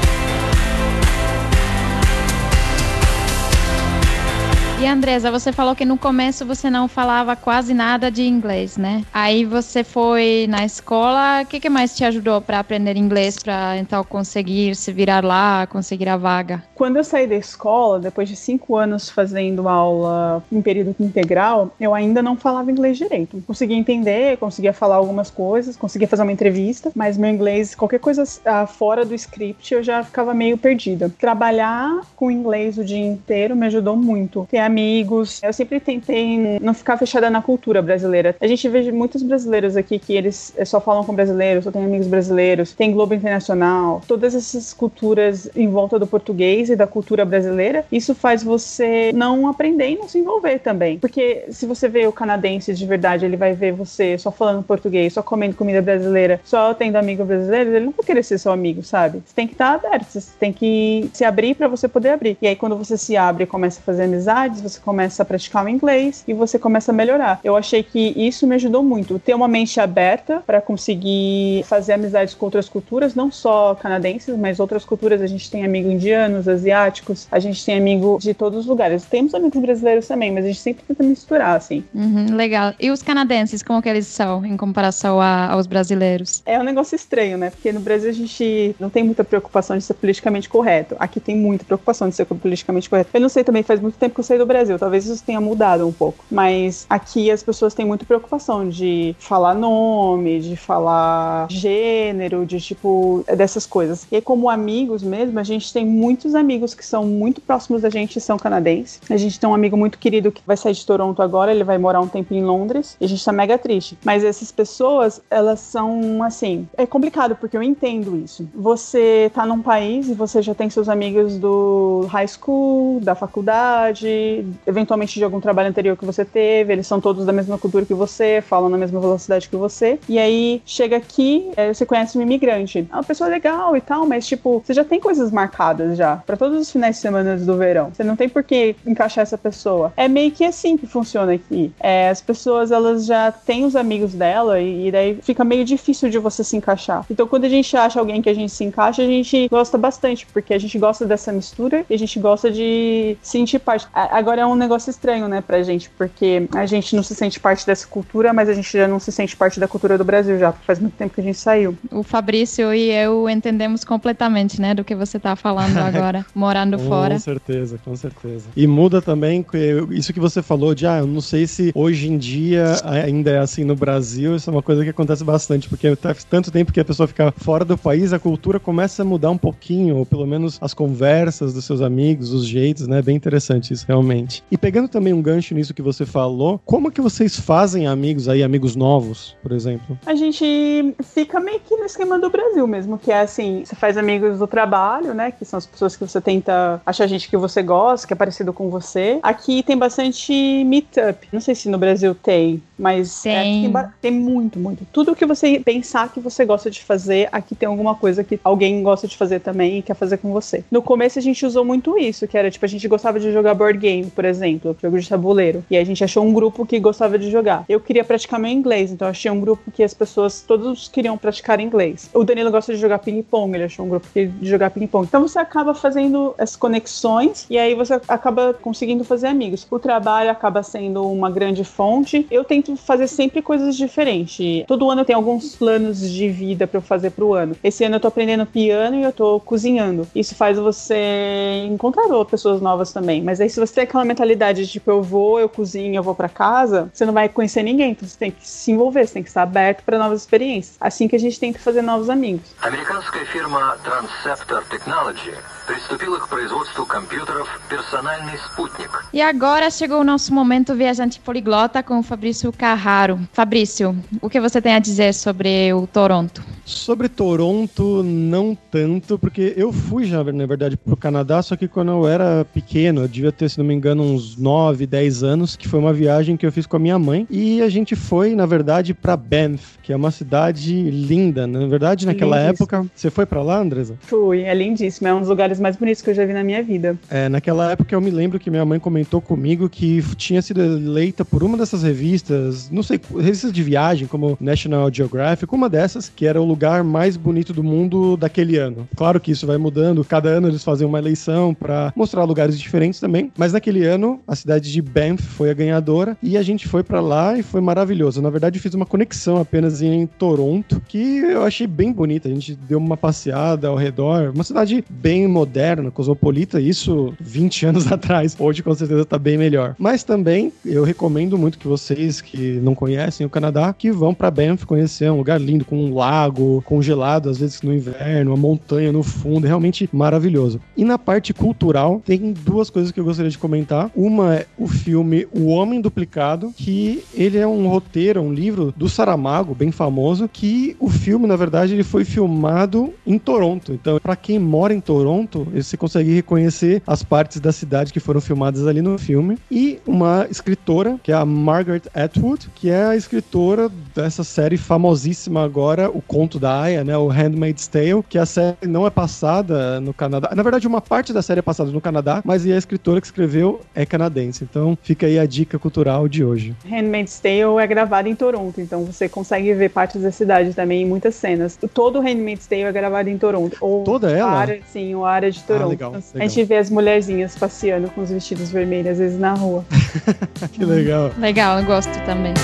[4.81, 9.05] E Andresa, você falou que no começo você não falava quase nada de inglês, né?
[9.13, 13.77] Aí você foi na escola, o que, que mais te ajudou para aprender inglês, para
[13.77, 16.63] então conseguir se virar lá, conseguir a vaga?
[16.75, 21.95] Quando eu saí da escola, depois de cinco anos fazendo aula em período integral, eu
[21.95, 23.45] ainda não falava inglês direito.
[23.47, 28.25] Conseguia entender, conseguia falar algumas coisas, conseguia fazer uma entrevista, mas meu inglês, qualquer coisa
[28.47, 31.13] ah, fora do script, eu já ficava meio perdida.
[31.19, 34.49] Trabalhar com inglês o dia inteiro me ajudou muito.
[34.51, 35.41] Ter amigos.
[35.43, 38.37] Eu sempre tentei não ficar fechada na cultura brasileira.
[38.41, 42.07] A gente vê muitos brasileiros aqui que eles só falam com brasileiros, só tem amigos
[42.07, 47.85] brasileiros, tem Globo Internacional, todas essas culturas em volta do português e da cultura brasileira.
[47.91, 50.99] Isso faz você não aprender e não se envolver também.
[50.99, 55.13] Porque se você vê o canadense de verdade, ele vai ver você só falando português,
[55.13, 58.83] só comendo comida brasileira, só tendo amigo brasileiro, ele não vai querer ser seu amigo,
[58.83, 59.23] sabe?
[59.25, 62.37] Você tem que estar aberto, você tem que se abrir para você poder abrir.
[62.41, 65.65] E aí, quando você se abre e começa a fazer amizades, você começa a praticar
[65.65, 67.41] o inglês e você começa a melhorar.
[67.43, 69.19] Eu achei que isso me ajudou muito.
[69.19, 74.61] Ter uma mente aberta para conseguir fazer amizades com outras culturas, não só canadenses, mas
[74.61, 75.21] outras culturas.
[75.23, 79.05] A gente tem amigos indianos, asiáticos, a gente tem amigo de todos os lugares.
[79.05, 81.85] Temos amigos brasileiros também, mas a gente sempre tenta misturar, assim.
[81.95, 82.75] Uhum, legal.
[82.79, 86.43] E os canadenses, como que eles são em comparação a, aos brasileiros?
[86.47, 87.51] É um negócio estranho, né?
[87.51, 90.97] Porque no Brasil a gente não tem muita preocupação de ser politicamente correto.
[90.99, 93.11] Aqui tem muita preocupação de ser politicamente correto.
[93.15, 95.41] Eu não sei também, faz muito tempo que eu saí do Brasil, talvez isso tenha
[95.41, 96.25] mudado um pouco.
[96.31, 103.25] Mas aqui as pessoas têm muita preocupação de falar nome, de falar gênero, de tipo,
[103.37, 104.07] dessas coisas.
[104.11, 108.17] E como amigos mesmo, a gente tem muitos amigos que são muito próximos da gente
[108.17, 109.01] e são canadenses.
[109.09, 111.79] A gente tem um amigo muito querido que vai sair de Toronto agora, ele vai
[111.79, 113.97] morar um tempo em Londres, e a gente tá mega triste.
[114.05, 118.49] Mas essas pessoas, elas são assim, é complicado porque eu entendo isso.
[118.55, 124.30] Você tá num país e você já tem seus amigos do high school, da faculdade,
[124.67, 127.95] eventualmente de algum trabalho anterior que você teve, eles são todos da mesma cultura que
[127.95, 129.99] você, falam na mesma velocidade que você.
[130.09, 132.87] E aí chega aqui, é, você conhece um imigrante.
[132.91, 136.37] É uma pessoa legal e tal, mas tipo, você já tem coisas marcadas já para
[136.37, 137.91] todos os finais de semana do verão.
[137.93, 139.93] Você não tem por que encaixar essa pessoa.
[139.97, 141.73] É meio que assim que funciona aqui.
[141.81, 146.09] É, as pessoas elas já têm os amigos dela e, e daí fica meio difícil
[146.09, 147.05] de você se encaixar.
[147.11, 150.27] Então quando a gente acha alguém que a gente se encaixa, a gente gosta bastante,
[150.27, 153.87] porque a gente gosta dessa mistura e a gente gosta de sentir parte.
[154.21, 157.67] Agora é um negócio estranho, né, pra gente, porque a gente não se sente parte
[157.67, 160.53] dessa cultura, mas a gente já não se sente parte da cultura do Brasil já,
[160.53, 161.75] porque faz muito tempo que a gente saiu.
[161.91, 166.85] O Fabrício e eu entendemos completamente, né, do que você tá falando agora, morando com
[166.85, 167.15] fora.
[167.15, 168.45] Com certeza, com certeza.
[168.55, 169.43] E muda também
[169.91, 173.39] isso que você falou de, ah, eu não sei se hoje em dia ainda é
[173.39, 176.81] assim no Brasil, isso é uma coisa que acontece bastante, porque faz tanto tempo que
[176.81, 180.27] a pessoa fica fora do país, a cultura começa a mudar um pouquinho, ou pelo
[180.27, 183.01] menos as conversas dos seus amigos, os jeitos, né?
[183.01, 184.10] Bem interessante isso, realmente.
[184.51, 188.43] E pegando também um gancho nisso que você falou, como que vocês fazem amigos aí,
[188.43, 189.99] amigos novos, por exemplo?
[190.07, 193.97] A gente fica meio que no esquema do Brasil mesmo, que é assim, você faz
[193.97, 195.31] amigos do trabalho, né?
[195.31, 198.53] Que são as pessoas que você tenta achar gente que você gosta, que é parecido
[198.53, 199.19] com você.
[199.23, 200.33] Aqui tem bastante
[200.65, 201.29] meetup.
[201.33, 204.87] Não sei se no Brasil tem, mas tem, é, tem, tem, muito, muito.
[204.93, 208.83] Tudo que você pensar que você gosta de fazer, aqui tem alguma coisa que alguém
[208.83, 210.65] gosta de fazer também e quer fazer com você.
[210.71, 213.55] No começo a gente usou muito isso, que era tipo, a gente gostava de jogar
[213.55, 215.65] board game, por exemplo, jogo de tabuleiro.
[215.71, 217.65] E a gente achou um grupo que gostava de jogar.
[217.69, 221.61] Eu queria praticar meu inglês, então achei um grupo que as pessoas, todos queriam praticar
[221.61, 222.09] inglês.
[222.15, 225.07] O Danilo gosta de jogar ping-pong, ele achou um grupo que de jogar ping-pong.
[225.07, 229.67] Então você acaba fazendo as conexões e aí você acaba conseguindo fazer amigos.
[229.71, 232.27] O trabalho acaba sendo uma grande fonte.
[232.31, 234.65] Eu tento fazer sempre coisas diferentes.
[234.67, 237.57] Todo ano eu tenho alguns planos de vida para eu fazer pro ano.
[237.63, 240.07] Esse ano eu tô aprendendo piano e eu tô cozinhando.
[240.15, 243.23] Isso faz você encontrar pessoas novas também.
[243.23, 246.30] Mas aí se você aquela mentalidade de tipo, eu vou, eu cozinho, eu vou para
[246.30, 247.92] casa, você não vai conhecer ninguém.
[247.92, 250.78] Então você tem que se envolver, você tem que estar aberto para novas experiências.
[250.80, 252.54] Assim que a gente tem que fazer novos amigos.
[252.62, 255.34] Американская фирма Transceptor Technology
[255.66, 258.90] приступила к производству компьютеров «Персональный спутник».
[259.12, 263.20] E agora chegou o nosso momento viajante poliglota com o Fabrício Carraro.
[263.34, 266.49] Fabrício, o que você tem a dizer sobre o Toronto?
[266.71, 271.91] Sobre Toronto, não tanto, porque eu fui já, na verdade, pro Canadá, só que quando
[271.91, 275.67] eu era pequeno, eu devia ter, se não me engano, uns 9, 10 anos, que
[275.67, 278.47] foi uma viagem que eu fiz com a minha mãe, e a gente foi, na
[278.47, 281.45] verdade, para Banff, que é uma cidade linda.
[281.45, 282.65] Na verdade, naquela lindíssimo.
[282.65, 283.97] época, você foi para lá, Andresa?
[284.03, 286.63] Fui, é lindíssimo, é um dos lugares mais bonitos que eu já vi na minha
[286.63, 286.97] vida.
[287.11, 291.25] É, naquela época eu me lembro que minha mãe comentou comigo que tinha sido eleita
[291.25, 296.25] por uma dessas revistas, não sei, revistas de viagem, como National Geographic, uma dessas, que
[296.27, 298.89] era o lugar mais bonito do mundo daquele ano.
[298.97, 303.01] Claro que isso vai mudando, cada ano eles fazem uma eleição para mostrar lugares diferentes
[303.01, 306.83] também, mas naquele ano a cidade de Banff foi a ganhadora e a gente foi
[306.83, 308.23] para lá e foi maravilhoso.
[308.23, 312.29] Na verdade, eu fiz uma conexão apenas em Toronto, que eu achei bem bonita.
[312.29, 317.91] A gente deu uma passeada ao redor, uma cidade bem moderna, cosmopolita, isso 20 anos
[317.91, 318.37] atrás.
[318.39, 319.75] Hoje com certeza tá bem melhor.
[319.79, 324.31] Mas também eu recomendo muito que vocês que não conhecem o Canadá, que vão para
[324.31, 328.93] Banff conhecer um lugar lindo com um lago, congelado, às vezes no inverno, a montanha
[328.93, 330.61] no fundo, é realmente maravilhoso.
[330.77, 333.91] E na parte cultural, tem duas coisas que eu gostaria de comentar.
[333.95, 338.89] Uma é o filme O Homem Duplicado, que ele é um roteiro, um livro do
[338.89, 343.73] Saramago, bem famoso, que o filme, na verdade, ele foi filmado em Toronto.
[343.73, 348.21] Então, para quem mora em Toronto, você consegue reconhecer as partes da cidade que foram
[348.21, 349.39] filmadas ali no filme.
[349.51, 355.43] E uma escritora, que é a Margaret Atwood, que é a escritora dessa série famosíssima
[355.45, 359.81] agora, O Conto da Aya, né, o Handmaid's Tale, que a série não é passada
[359.81, 360.31] no Canadá.
[360.35, 363.61] Na verdade, uma parte da série é passada no Canadá, mas a escritora que escreveu
[363.75, 364.45] é canadense.
[364.45, 366.55] Então, fica aí a dica cultural de hoje.
[366.65, 370.87] Handmaid's Tale é gravado em Toronto, então você consegue ver partes da cidade também em
[370.87, 371.59] muitas cenas.
[371.73, 373.57] Todo o Handmaid's Tale é gravado em Toronto.
[373.61, 374.31] Ou Toda ela?
[374.31, 375.65] A área, sim, a área de Toronto.
[375.65, 376.11] Ah, legal, legal.
[376.15, 379.65] A gente vê as mulherzinhas passeando com os vestidos vermelhos, às vezes, na rua.
[380.53, 381.11] que legal.
[381.19, 382.35] Legal, eu gosto também.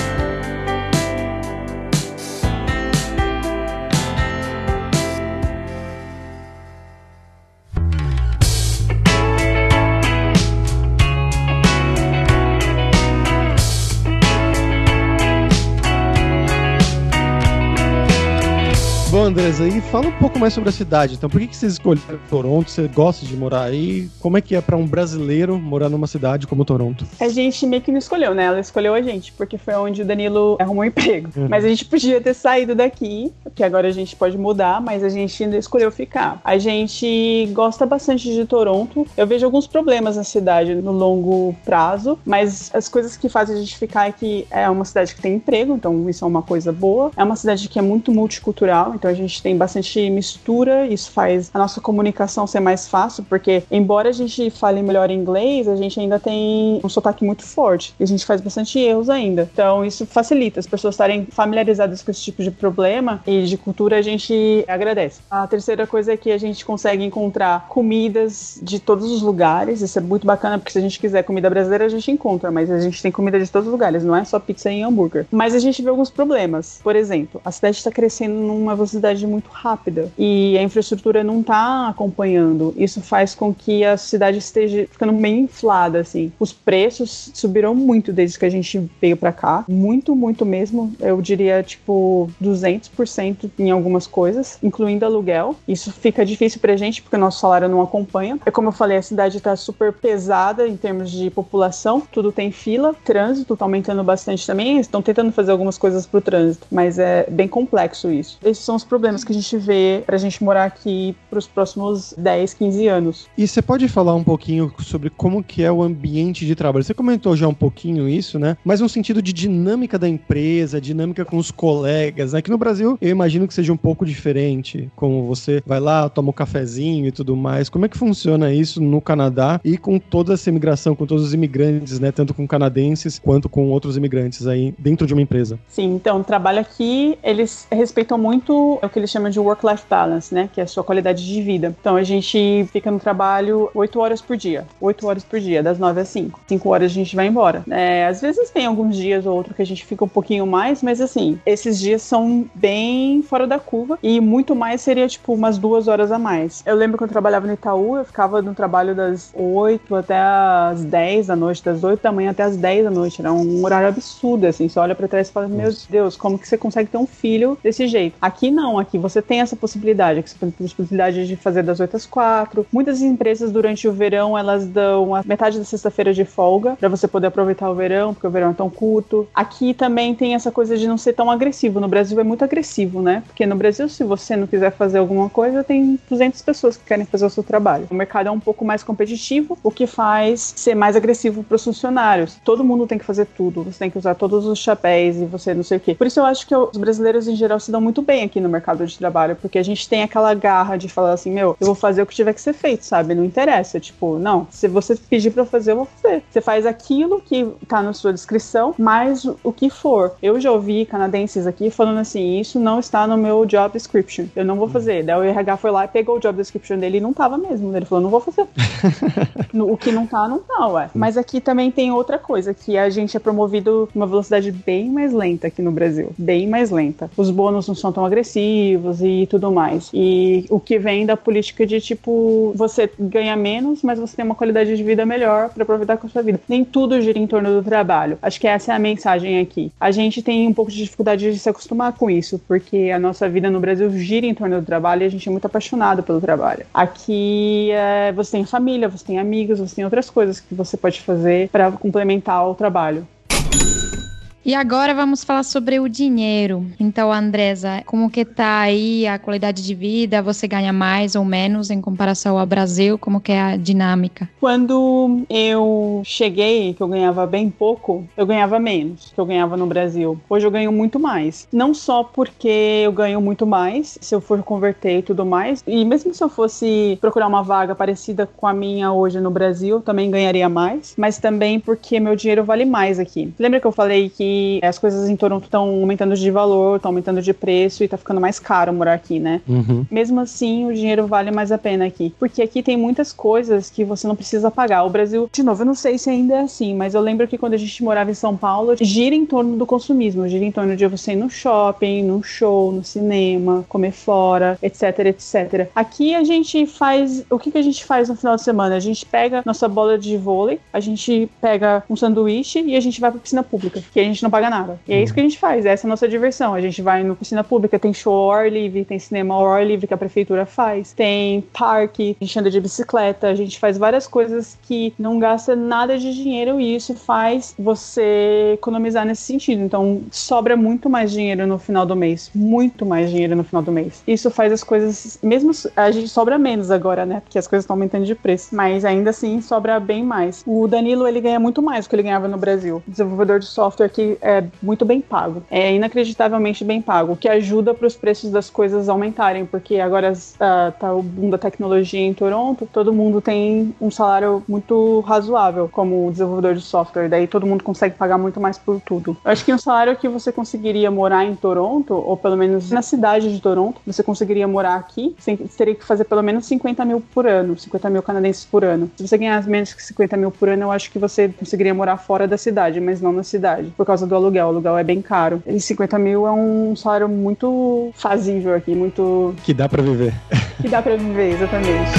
[19.27, 21.15] Bom, Andresa, e fala um pouco mais sobre a cidade.
[21.15, 22.71] Então, por que, que vocês escolheram Toronto?
[22.71, 24.09] Você gosta de morar aí?
[24.21, 27.05] Como é que é para um brasileiro morar numa cidade como Toronto?
[27.19, 28.45] A gente meio que não escolheu, né?
[28.45, 31.29] Ela escolheu a gente, porque foi onde o Danilo arrumou um emprego.
[31.35, 31.47] Uhum.
[31.49, 35.09] Mas a gente podia ter saído daqui, que agora a gente pode mudar, mas a
[35.09, 36.39] gente ainda escolheu ficar.
[36.41, 39.05] A gente gosta bastante de Toronto.
[39.17, 43.59] Eu vejo alguns problemas na cidade no longo prazo, mas as coisas que fazem a
[43.59, 46.71] gente ficar é que é uma cidade que tem emprego, então isso é uma coisa
[46.71, 47.11] boa.
[47.17, 51.49] É uma cidade que é muito multicultural, então a gente tem bastante mistura, isso faz
[51.53, 55.99] a nossa comunicação ser mais fácil, porque embora a gente fale melhor inglês, a gente
[55.99, 59.49] ainda tem um sotaque muito forte, e a gente faz bastante erros ainda.
[59.51, 63.97] Então isso facilita as pessoas estarem familiarizadas com esse tipo de problema e de cultura
[63.97, 65.21] a gente agradece.
[65.29, 69.97] A terceira coisa é que a gente consegue encontrar comidas de todos os lugares, isso
[69.97, 72.79] é muito bacana, porque se a gente quiser comida brasileira, a gente encontra, mas a
[72.79, 75.25] gente tem comida de todos os lugares, não é só pizza e hambúrguer.
[75.31, 76.79] Mas a gente vê alguns problemas.
[76.83, 81.87] Por exemplo, a cidade está crescendo numa velocidade muito rápida e a infraestrutura não está
[81.89, 82.73] acompanhando.
[82.75, 86.31] Isso faz com que a cidade esteja ficando meio inflada, assim.
[86.39, 90.93] Os preços subiram muito desde que a gente veio para cá, muito, muito mesmo.
[90.99, 95.55] Eu diria tipo 200% em algumas coisas, incluindo aluguel.
[95.67, 98.39] Isso fica difícil pra gente porque o nosso salário não acompanha.
[98.45, 102.51] É como eu falei, a cidade está super pesada em termos de população, tudo tem
[102.51, 104.79] fila, trânsito está aumentando bastante também.
[104.79, 108.37] Estão tentando fazer algumas coisas pro trânsito, mas é bem complexo isso.
[108.43, 112.53] Esses são os problemas que a gente vê pra gente morar aqui pros próximos 10,
[112.53, 113.27] 15 anos.
[113.37, 116.83] E você pode falar um pouquinho sobre como que é o ambiente de trabalho?
[116.83, 118.57] Você comentou já um pouquinho isso, né?
[118.63, 122.33] Mas no sentido de dinâmica da empresa, dinâmica com os colegas.
[122.33, 124.89] Aqui no Brasil, eu imagino que seja um pouco diferente.
[124.95, 127.69] Como você vai lá, toma um cafezinho e tudo mais.
[127.69, 131.33] Como é que funciona isso no Canadá e com toda essa imigração, com todos os
[131.33, 132.11] imigrantes, né?
[132.11, 135.59] Tanto com canadenses quanto com outros imigrantes aí dentro de uma empresa?
[135.67, 140.49] Sim, então, trabalho aqui, eles respeitam muito o que eles chamam de work-life balance, né?
[140.53, 141.75] Que é a sua qualidade de vida.
[141.79, 144.65] Então, a gente fica no trabalho 8 horas por dia.
[144.79, 146.39] 8 horas por dia, das 9 às 5.
[146.47, 147.63] 5 horas a gente vai embora.
[147.69, 150.81] É, às vezes tem alguns dias ou outro que a gente fica um pouquinho mais,
[150.81, 155.57] mas assim, esses dias são bem fora da curva e muito mais seria tipo umas
[155.57, 156.63] duas horas a mais.
[156.65, 160.83] Eu lembro que eu trabalhava no Itaú, eu ficava no trabalho das 8 até as
[160.83, 163.21] 10 da noite, das 8 da manhã até as 10 da noite.
[163.21, 164.67] Era um horário absurdo, assim.
[164.67, 167.57] Você olha pra trás e fala, meu Deus, como que você consegue ter um filho
[167.63, 168.15] desse jeito?
[168.21, 171.95] Aqui não, aqui você tem essa possibilidade, você tem a possibilidade de fazer das 8
[171.95, 172.65] às 4.
[172.71, 177.07] Muitas empresas durante o verão, elas dão a metade da sexta-feira de folga para você
[177.07, 179.27] poder aproveitar o verão, porque o verão é tão curto.
[179.33, 181.79] Aqui também tem essa coisa de não ser tão agressivo.
[181.79, 183.23] No Brasil é muito agressivo, né?
[183.27, 187.05] Porque no Brasil, se você não quiser fazer alguma coisa, tem 200 pessoas que querem
[187.05, 187.87] fazer o seu trabalho.
[187.89, 191.63] O mercado é um pouco mais competitivo, o que faz ser mais agressivo para os
[191.63, 192.37] funcionários.
[192.43, 195.53] Todo mundo tem que fazer tudo, você tem que usar todos os chapéus e você
[195.53, 195.95] não sei o quê.
[195.95, 198.49] Por isso eu acho que os brasileiros em geral se dão muito bem aqui no
[198.49, 201.75] mercado de trabalho, porque a gente tem aquela garra de falar assim, meu, eu vou
[201.75, 203.15] fazer o que tiver que ser feito, sabe?
[203.15, 206.23] Não interessa, tipo, não, se você pedir para fazer, eu vou fazer.
[206.29, 210.13] Você faz aquilo que tá na sua descrição, mais o que for.
[210.21, 214.45] Eu já ouvi canadenses aqui falando assim, isso não está no meu job description, eu
[214.45, 215.03] não vou fazer.
[215.03, 217.75] Daí o RH foi lá e pegou o job description dele e não tava mesmo.
[217.75, 218.47] Ele falou, não vou fazer.
[219.53, 220.89] o que não tá, não tá, ué.
[220.93, 225.13] Mas aqui também tem outra coisa, que a gente é promovido uma velocidade bem mais
[225.13, 226.11] lenta aqui no Brasil.
[226.17, 227.09] Bem mais lenta.
[227.15, 228.37] Os bônus não são tão agressivos
[229.01, 229.89] e tudo mais.
[229.93, 234.35] E o que vem da política de tipo, você ganha menos, mas você tem uma
[234.35, 236.39] qualidade de vida melhor para aproveitar com a sua vida.
[236.47, 238.17] Nem tudo gira em torno do trabalho.
[238.21, 239.71] Acho que essa é a mensagem aqui.
[239.79, 243.27] A gente tem um pouco de dificuldade de se acostumar com isso, porque a nossa
[243.29, 246.21] vida no Brasil gira em torno do trabalho e a gente é muito apaixonado pelo
[246.21, 246.65] trabalho.
[246.73, 251.01] Aqui é, você tem família, você tem amigos, você tem outras coisas que você pode
[251.01, 253.07] fazer para complementar o trabalho.
[254.47, 256.65] E agora vamos falar sobre o dinheiro.
[256.79, 260.21] Então, Andresa, como que tá aí a qualidade de vida?
[260.21, 262.97] Você ganha mais ou menos em comparação ao Brasil?
[262.97, 264.29] Como que é a dinâmica?
[264.39, 269.67] Quando eu cheguei, que eu ganhava bem pouco, eu ganhava menos que eu ganhava no
[269.67, 270.17] Brasil.
[270.29, 271.45] Hoje eu ganho muito mais.
[271.51, 275.83] Não só porque eu ganho muito mais, se eu for converter e tudo mais, e
[275.83, 280.09] mesmo se eu fosse procurar uma vaga parecida com a minha hoje no Brasil, também
[280.09, 283.33] ganharia mais, mas também porque meu dinheiro vale mais aqui.
[283.37, 287.21] Lembra que eu falei que as coisas em Toronto estão aumentando de valor, estão aumentando
[287.21, 289.41] de preço e tá ficando mais caro morar aqui, né?
[289.47, 289.85] Uhum.
[289.89, 292.13] Mesmo assim, o dinheiro vale mais a pena aqui.
[292.19, 294.83] Porque aqui tem muitas coisas que você não precisa pagar.
[294.83, 297.37] O Brasil, de novo, eu não sei se ainda é assim, mas eu lembro que
[297.37, 300.75] quando a gente morava em São Paulo, gira em torno do consumismo, gira em torno
[300.75, 305.69] de você ir no shopping, no show, no cinema, comer fora, etc, etc.
[305.75, 307.23] Aqui a gente faz.
[307.29, 308.75] O que, que a gente faz no final de semana?
[308.75, 312.99] A gente pega nossa bola de vôlei, a gente pega um sanduíche e a gente
[312.99, 314.79] vai pra piscina pública, que a gente não paga nada.
[314.87, 316.53] E é isso que a gente faz, essa é a nossa diversão.
[316.53, 319.65] A gente vai no piscina pública, tem show ao ar livre, tem cinema ao ar
[319.65, 323.77] livre que a prefeitura faz, tem parque, a gente anda de bicicleta, a gente faz
[323.77, 329.61] várias coisas que não gasta nada de dinheiro e isso faz você economizar nesse sentido.
[329.61, 333.71] Então, sobra muito mais dinheiro no final do mês, muito mais dinheiro no final do
[333.71, 334.03] mês.
[334.07, 337.21] Isso faz as coisas, mesmo a gente sobra menos agora, né?
[337.21, 340.43] Porque as coisas estão aumentando de preço, mas ainda assim sobra bem mais.
[340.45, 342.81] O Danilo, ele ganha muito mais do que ele ganhava no Brasil.
[342.87, 345.43] desenvolvedor de software que é muito bem pago.
[345.49, 350.13] É inacreditavelmente bem pago, o que ajuda para os preços das coisas aumentarem, porque agora
[350.13, 355.69] uh, tá o boom da tecnologia em Toronto, todo mundo tem um salário muito razoável
[355.71, 359.17] como desenvolvedor de software, daí todo mundo consegue pagar muito mais por tudo.
[359.23, 362.81] Eu acho que um salário que você conseguiria morar em Toronto, ou pelo menos na
[362.81, 365.15] cidade de Toronto, você conseguiria morar aqui,
[365.57, 368.89] teria que fazer pelo menos 50 mil por ano, 50 mil canadenses por ano.
[368.95, 371.97] Se você ganhasse menos que 50 mil por ano, eu acho que você conseguiria morar
[371.97, 374.47] fora da cidade, mas não na cidade, por causa do aluguel.
[374.47, 375.41] O aluguel é bem caro.
[375.47, 379.33] E 50 mil é um salário muito fazível aqui, muito.
[379.43, 380.13] Que dá para viver.
[380.61, 381.91] Que dá para viver, exatamente.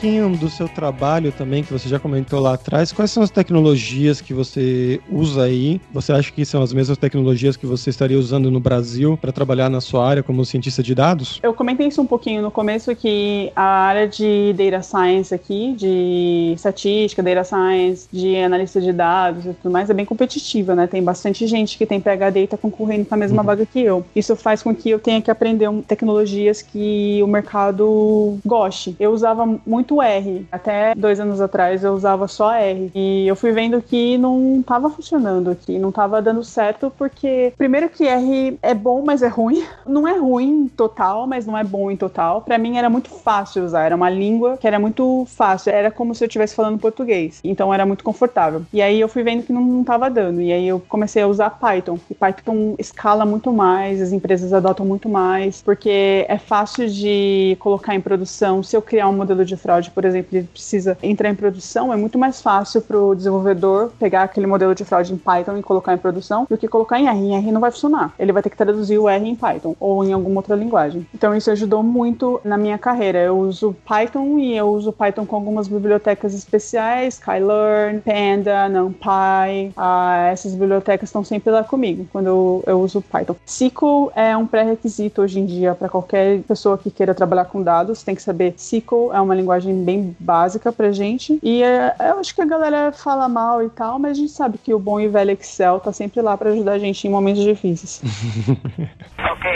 [0.00, 2.90] Pouquinho do seu trabalho também, que você já comentou lá atrás.
[2.90, 5.78] Quais são as tecnologias que você usa aí?
[5.92, 9.68] Você acha que são as mesmas tecnologias que você estaria usando no Brasil para trabalhar
[9.68, 11.38] na sua área como cientista de dados?
[11.42, 16.52] Eu comentei isso um pouquinho no começo, que a área de data science aqui, de
[16.54, 20.86] estatística, data science, de analista de dados e tudo mais, é bem competitiva, né?
[20.86, 23.46] Tem bastante gente que tem PhD e tá concorrendo com a mesma uhum.
[23.46, 24.02] vaga que eu.
[24.16, 28.96] Isso faz com que eu tenha que aprender tecnologias que o mercado goste.
[28.98, 30.46] Eu usava muito R.
[30.52, 32.90] Até dois anos atrás eu usava só R.
[32.94, 37.88] E eu fui vendo que não tava funcionando aqui, não tava dando certo, porque primeiro
[37.88, 39.64] que R é bom, mas é ruim.
[39.86, 42.42] Não é ruim total, mas não é bom em total.
[42.42, 46.14] Para mim era muito fácil usar, era uma língua que era muito fácil, era como
[46.14, 47.40] se eu estivesse falando português.
[47.42, 48.62] Então era muito confortável.
[48.72, 50.40] E aí eu fui vendo que não, não tava dando.
[50.40, 51.98] E aí eu comecei a usar Python.
[52.10, 57.94] E Python escala muito mais, as empresas adotam muito mais, porque é fácil de colocar
[57.94, 58.62] em produção.
[58.62, 61.96] Se eu criar um modelo de fraude, por exemplo, ele precisa entrar em produção, é
[61.96, 65.94] muito mais fácil para o desenvolvedor pegar aquele modelo de fraude em Python e colocar
[65.94, 67.18] em produção do que colocar em R.
[67.18, 68.12] Em R não vai funcionar.
[68.18, 71.06] Ele vai ter que traduzir o R em Python ou em alguma outra linguagem.
[71.14, 73.18] Então isso ajudou muito na minha carreira.
[73.18, 79.72] Eu uso Python e eu uso Python com algumas bibliotecas especiais, Skylern, Panda, NumPy.
[79.76, 83.36] Ah, essas bibliotecas estão sempre lá comigo quando eu, eu uso Python.
[83.46, 88.02] SQL é um pré-requisito hoje em dia para qualquer pessoa que queira trabalhar com dados.
[88.02, 91.38] Tem que saber SQL é uma linguagem bem básica pra gente.
[91.42, 94.58] E é, eu acho que a galera fala mal e tal, mas a gente sabe
[94.58, 97.42] que o bom e velho Excel tá sempre lá para ajudar a gente em momentos
[97.42, 98.00] difíceis.
[99.18, 99.50] ok,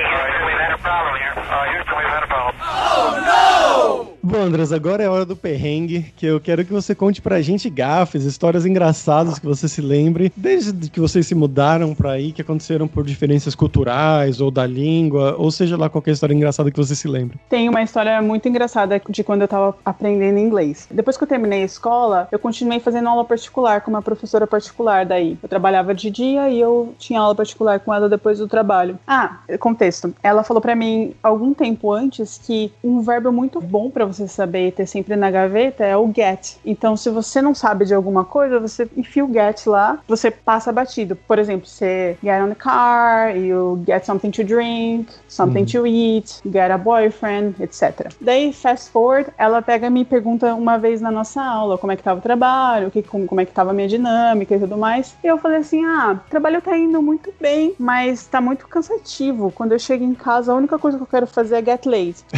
[0.46, 1.34] we've had a problem here.
[1.36, 2.54] Uh, Houston, we've had a problem.
[2.62, 4.14] Oh, no!
[4.26, 7.42] Bom, Andres, agora é a hora do perrengue, que eu quero que você conte pra
[7.42, 12.32] gente gafes, histórias engraçadas que você se lembre, desde que vocês se mudaram pra aí,
[12.32, 16.76] que aconteceram por diferenças culturais ou da língua, ou seja lá qualquer história engraçada que
[16.78, 17.38] você se lembre.
[17.50, 20.86] Tem uma história muito engraçada de quando eu tava aprendendo inglês.
[20.90, 25.04] Depois que eu terminei a escola, eu continuei fazendo aula particular com uma professora particular
[25.04, 25.38] daí.
[25.42, 28.98] Eu trabalhava de dia e eu tinha aula particular com ela depois do trabalho.
[29.06, 30.14] Ah, contexto.
[30.22, 34.72] Ela falou para mim algum tempo antes que um verbo muito bom para você saber
[34.72, 36.56] ter sempre na gaveta é o get.
[36.64, 40.72] Então, se você não sabe de alguma coisa, você enfia o get lá, você passa
[40.72, 41.16] batido.
[41.16, 46.40] Por exemplo, você get on the car, you get something to drink, something to eat,
[46.50, 48.12] get a boyfriend, etc.
[48.20, 51.96] Daí, fast forward, ela pega e me pergunta uma vez na nossa aula como é
[51.96, 54.76] que tava o trabalho, que, como, como é que tava a minha dinâmica e tudo
[54.76, 55.14] mais.
[55.22, 59.52] E eu falei assim: ah, o trabalho tá indo muito bem, mas tá muito cansativo.
[59.52, 62.24] Quando eu chego em casa, a única coisa que eu quero fazer é get late.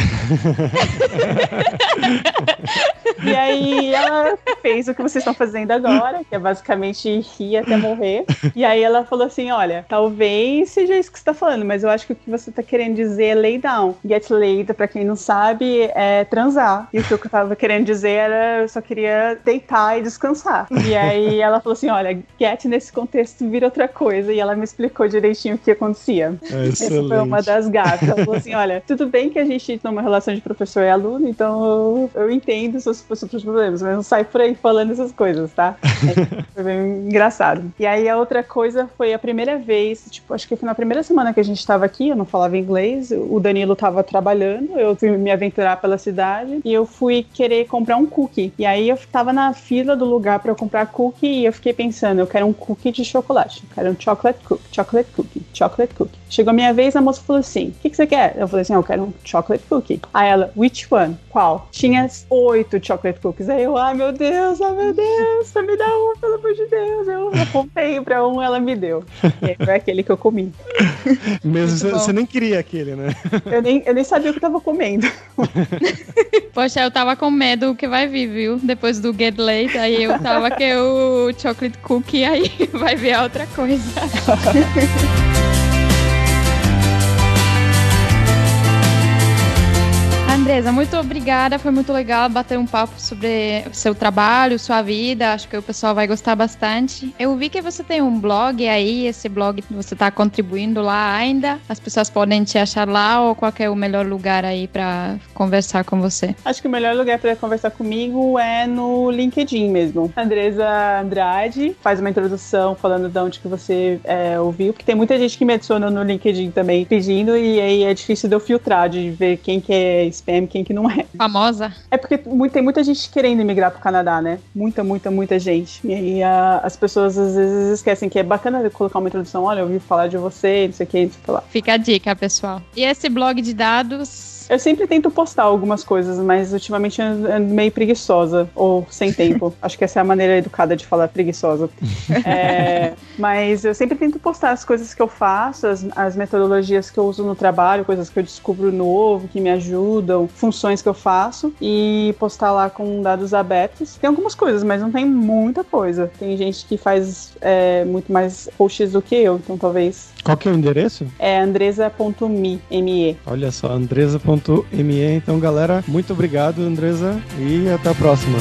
[3.23, 7.75] e aí ela fez o que vocês estão fazendo agora, que é basicamente rir até
[7.75, 8.23] morrer.
[8.55, 11.89] E aí ela falou assim: olha, talvez seja isso que você tá falando, mas eu
[11.89, 13.95] acho que o que você tá querendo dizer é lay down.
[14.05, 16.87] Get laid, pra quem não sabe, é transar.
[16.93, 20.67] E o que eu tava querendo dizer era eu só queria deitar e descansar.
[20.85, 24.33] E aí ela falou assim: olha, get nesse contexto vira outra coisa.
[24.33, 26.35] E ela me explicou direitinho o que acontecia.
[26.43, 28.07] Essa foi uma das gatas.
[28.09, 30.89] Ela falou assim: olha, tudo bem que a gente tem uma relação de professor e
[30.89, 35.11] aluno, então eu, eu entendo seus, seus problemas, mas não sai por aí falando essas
[35.11, 35.75] coisas, tá?
[36.53, 37.71] Foi bem engraçado.
[37.79, 41.03] E aí a outra coisa foi a primeira vez, tipo, acho que foi na primeira
[41.03, 44.95] semana que a gente tava aqui, eu não falava inglês, o Danilo tava trabalhando, eu
[44.95, 48.53] fui me aventurar pela cidade e eu fui querer comprar um cookie.
[48.57, 52.19] E aí eu tava na fila do lugar para comprar cookie e eu fiquei pensando,
[52.19, 56.19] eu quero um cookie de chocolate, eu quero um chocolate cookie, chocolate cookie, chocolate cookie.
[56.29, 58.35] Chegou a minha vez, a moça falou assim: O que, que você quer?
[58.37, 60.01] Eu falei assim: Eu quero um chocolate cookie.
[60.13, 61.17] Aí ela, which one?
[61.29, 61.67] Qual?
[61.71, 63.49] Tinha oito chocolate cookies.
[63.49, 66.65] Aí eu, ai meu Deus, ai meu Deus, só me dá um, pelo amor de
[66.65, 67.07] Deus.
[67.07, 69.03] Eu apontei pra um, ela me deu.
[69.41, 70.51] E foi aquele que eu comi.
[71.43, 73.15] Mesmo você nem queria aquele, né?
[73.45, 75.07] Eu nem, eu nem sabia o que eu tava comendo.
[76.53, 78.57] Poxa, eu tava com medo que vai vir, viu?
[78.57, 83.23] Depois do Get Late, aí eu tava que o chocolate cookie, aí vai vir a
[83.23, 83.83] outra coisa.
[90.47, 91.59] Andresa, muito obrigada.
[91.59, 95.33] Foi muito legal bater um papo sobre o seu trabalho, sua vida.
[95.33, 97.13] Acho que o pessoal vai gostar bastante.
[97.19, 101.59] Eu vi que você tem um blog aí, esse blog você está contribuindo lá ainda.
[101.67, 105.83] As pessoas podem te achar lá ou qual é o melhor lugar aí para conversar
[105.83, 106.33] com você?
[106.45, 110.13] Acho que o melhor lugar para conversar comigo é no LinkedIn mesmo.
[110.15, 115.19] Andresa Andrade faz uma introdução falando de onde que você é, ouviu, porque tem muita
[115.19, 118.87] gente que me adiciona no LinkedIn também pedindo e aí é difícil de eu filtrar,
[118.87, 121.05] de ver quem que é spam, quem que não é.
[121.17, 121.73] Famosa?
[121.89, 122.17] É porque
[122.51, 124.39] tem muita gente querendo emigrar pro Canadá, né?
[124.53, 125.79] Muita, muita, muita gente.
[125.83, 129.61] E aí a, as pessoas às vezes esquecem que é bacana colocar uma introdução, olha,
[129.61, 131.43] eu ouvi falar de você, não sei o que, não sei o que lá.
[131.49, 132.61] Fica a dica, pessoal.
[132.75, 137.53] E esse blog de dados eu sempre tento postar algumas coisas, mas ultimamente eu ando
[137.53, 139.53] meio preguiçosa, ou sem tempo.
[139.61, 141.69] Acho que essa é a maneira educada de falar preguiçosa.
[142.25, 146.97] É, mas eu sempre tento postar as coisas que eu faço, as, as, metodologias que
[146.97, 150.93] eu uso no trabalho, coisas que eu descubro novo, que me ajudam, funções que eu
[150.93, 153.95] faço, e postar lá com dados abertos.
[153.95, 156.11] Tem algumas coisas, mas não tem muita coisa.
[156.19, 160.49] Tem gente que faz é, muito mais posts do que eu, então talvez qual que
[160.49, 161.07] é o endereço?
[161.17, 163.15] É andresa.me, M-E.
[163.25, 164.36] Olha só, andresa.me.
[165.15, 168.37] Então, galera, muito obrigado, Andresa, e até a próxima.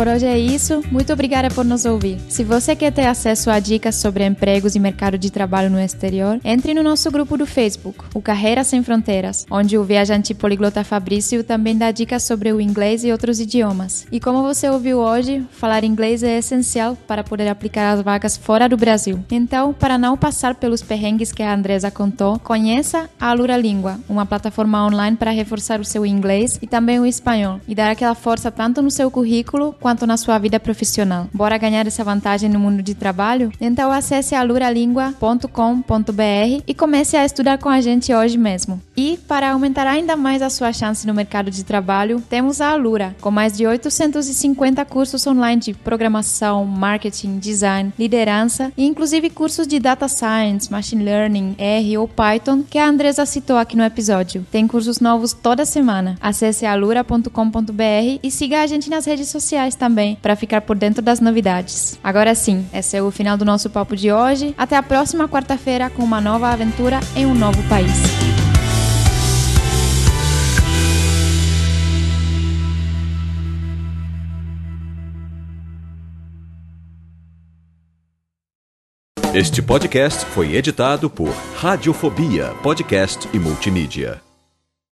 [0.00, 0.82] Por hoje é isso.
[0.90, 2.18] Muito obrigada por nos ouvir.
[2.26, 6.40] Se você quer ter acesso a dicas sobre empregos e mercado de trabalho no exterior,
[6.42, 11.44] entre no nosso grupo do Facebook, o Carreira Sem Fronteiras, onde o viajante poliglota Fabrício
[11.44, 14.06] também dá dicas sobre o inglês e outros idiomas.
[14.10, 18.70] E como você ouviu hoje, falar inglês é essencial para poder aplicar as vagas fora
[18.70, 19.22] do Brasil.
[19.30, 24.24] Então, para não passar pelos perrengues que a Andresa contou, conheça a Alura Língua, uma
[24.24, 28.50] plataforma online para reforçar o seu inglês e também o espanhol, e dar aquela força
[28.50, 31.26] tanto no seu currículo quanto na sua vida profissional.
[31.32, 33.52] Bora ganhar essa vantagem no mundo de trabalho?
[33.60, 38.80] Então acesse aluralingua.com.br e comece a estudar com a gente hoje mesmo.
[38.96, 43.16] E para aumentar ainda mais a sua chance no mercado de trabalho, temos a Alura,
[43.20, 49.78] com mais de 850 cursos online de programação, marketing, design, liderança e inclusive cursos de
[49.78, 54.46] data science, machine learning, R ou Python que a Andresa citou aqui no episódio.
[54.50, 56.16] Tem cursos novos toda semana.
[56.20, 61.20] Acesse alura.com.br e siga a gente nas redes sociais também, para ficar por dentro das
[61.20, 61.98] novidades.
[62.04, 64.54] Agora sim, esse é o final do nosso papo de hoje.
[64.58, 67.90] Até a próxima quarta-feira com uma nova aventura em um novo país.
[79.32, 84.29] Este podcast foi editado por Radiofobia, podcast e multimídia.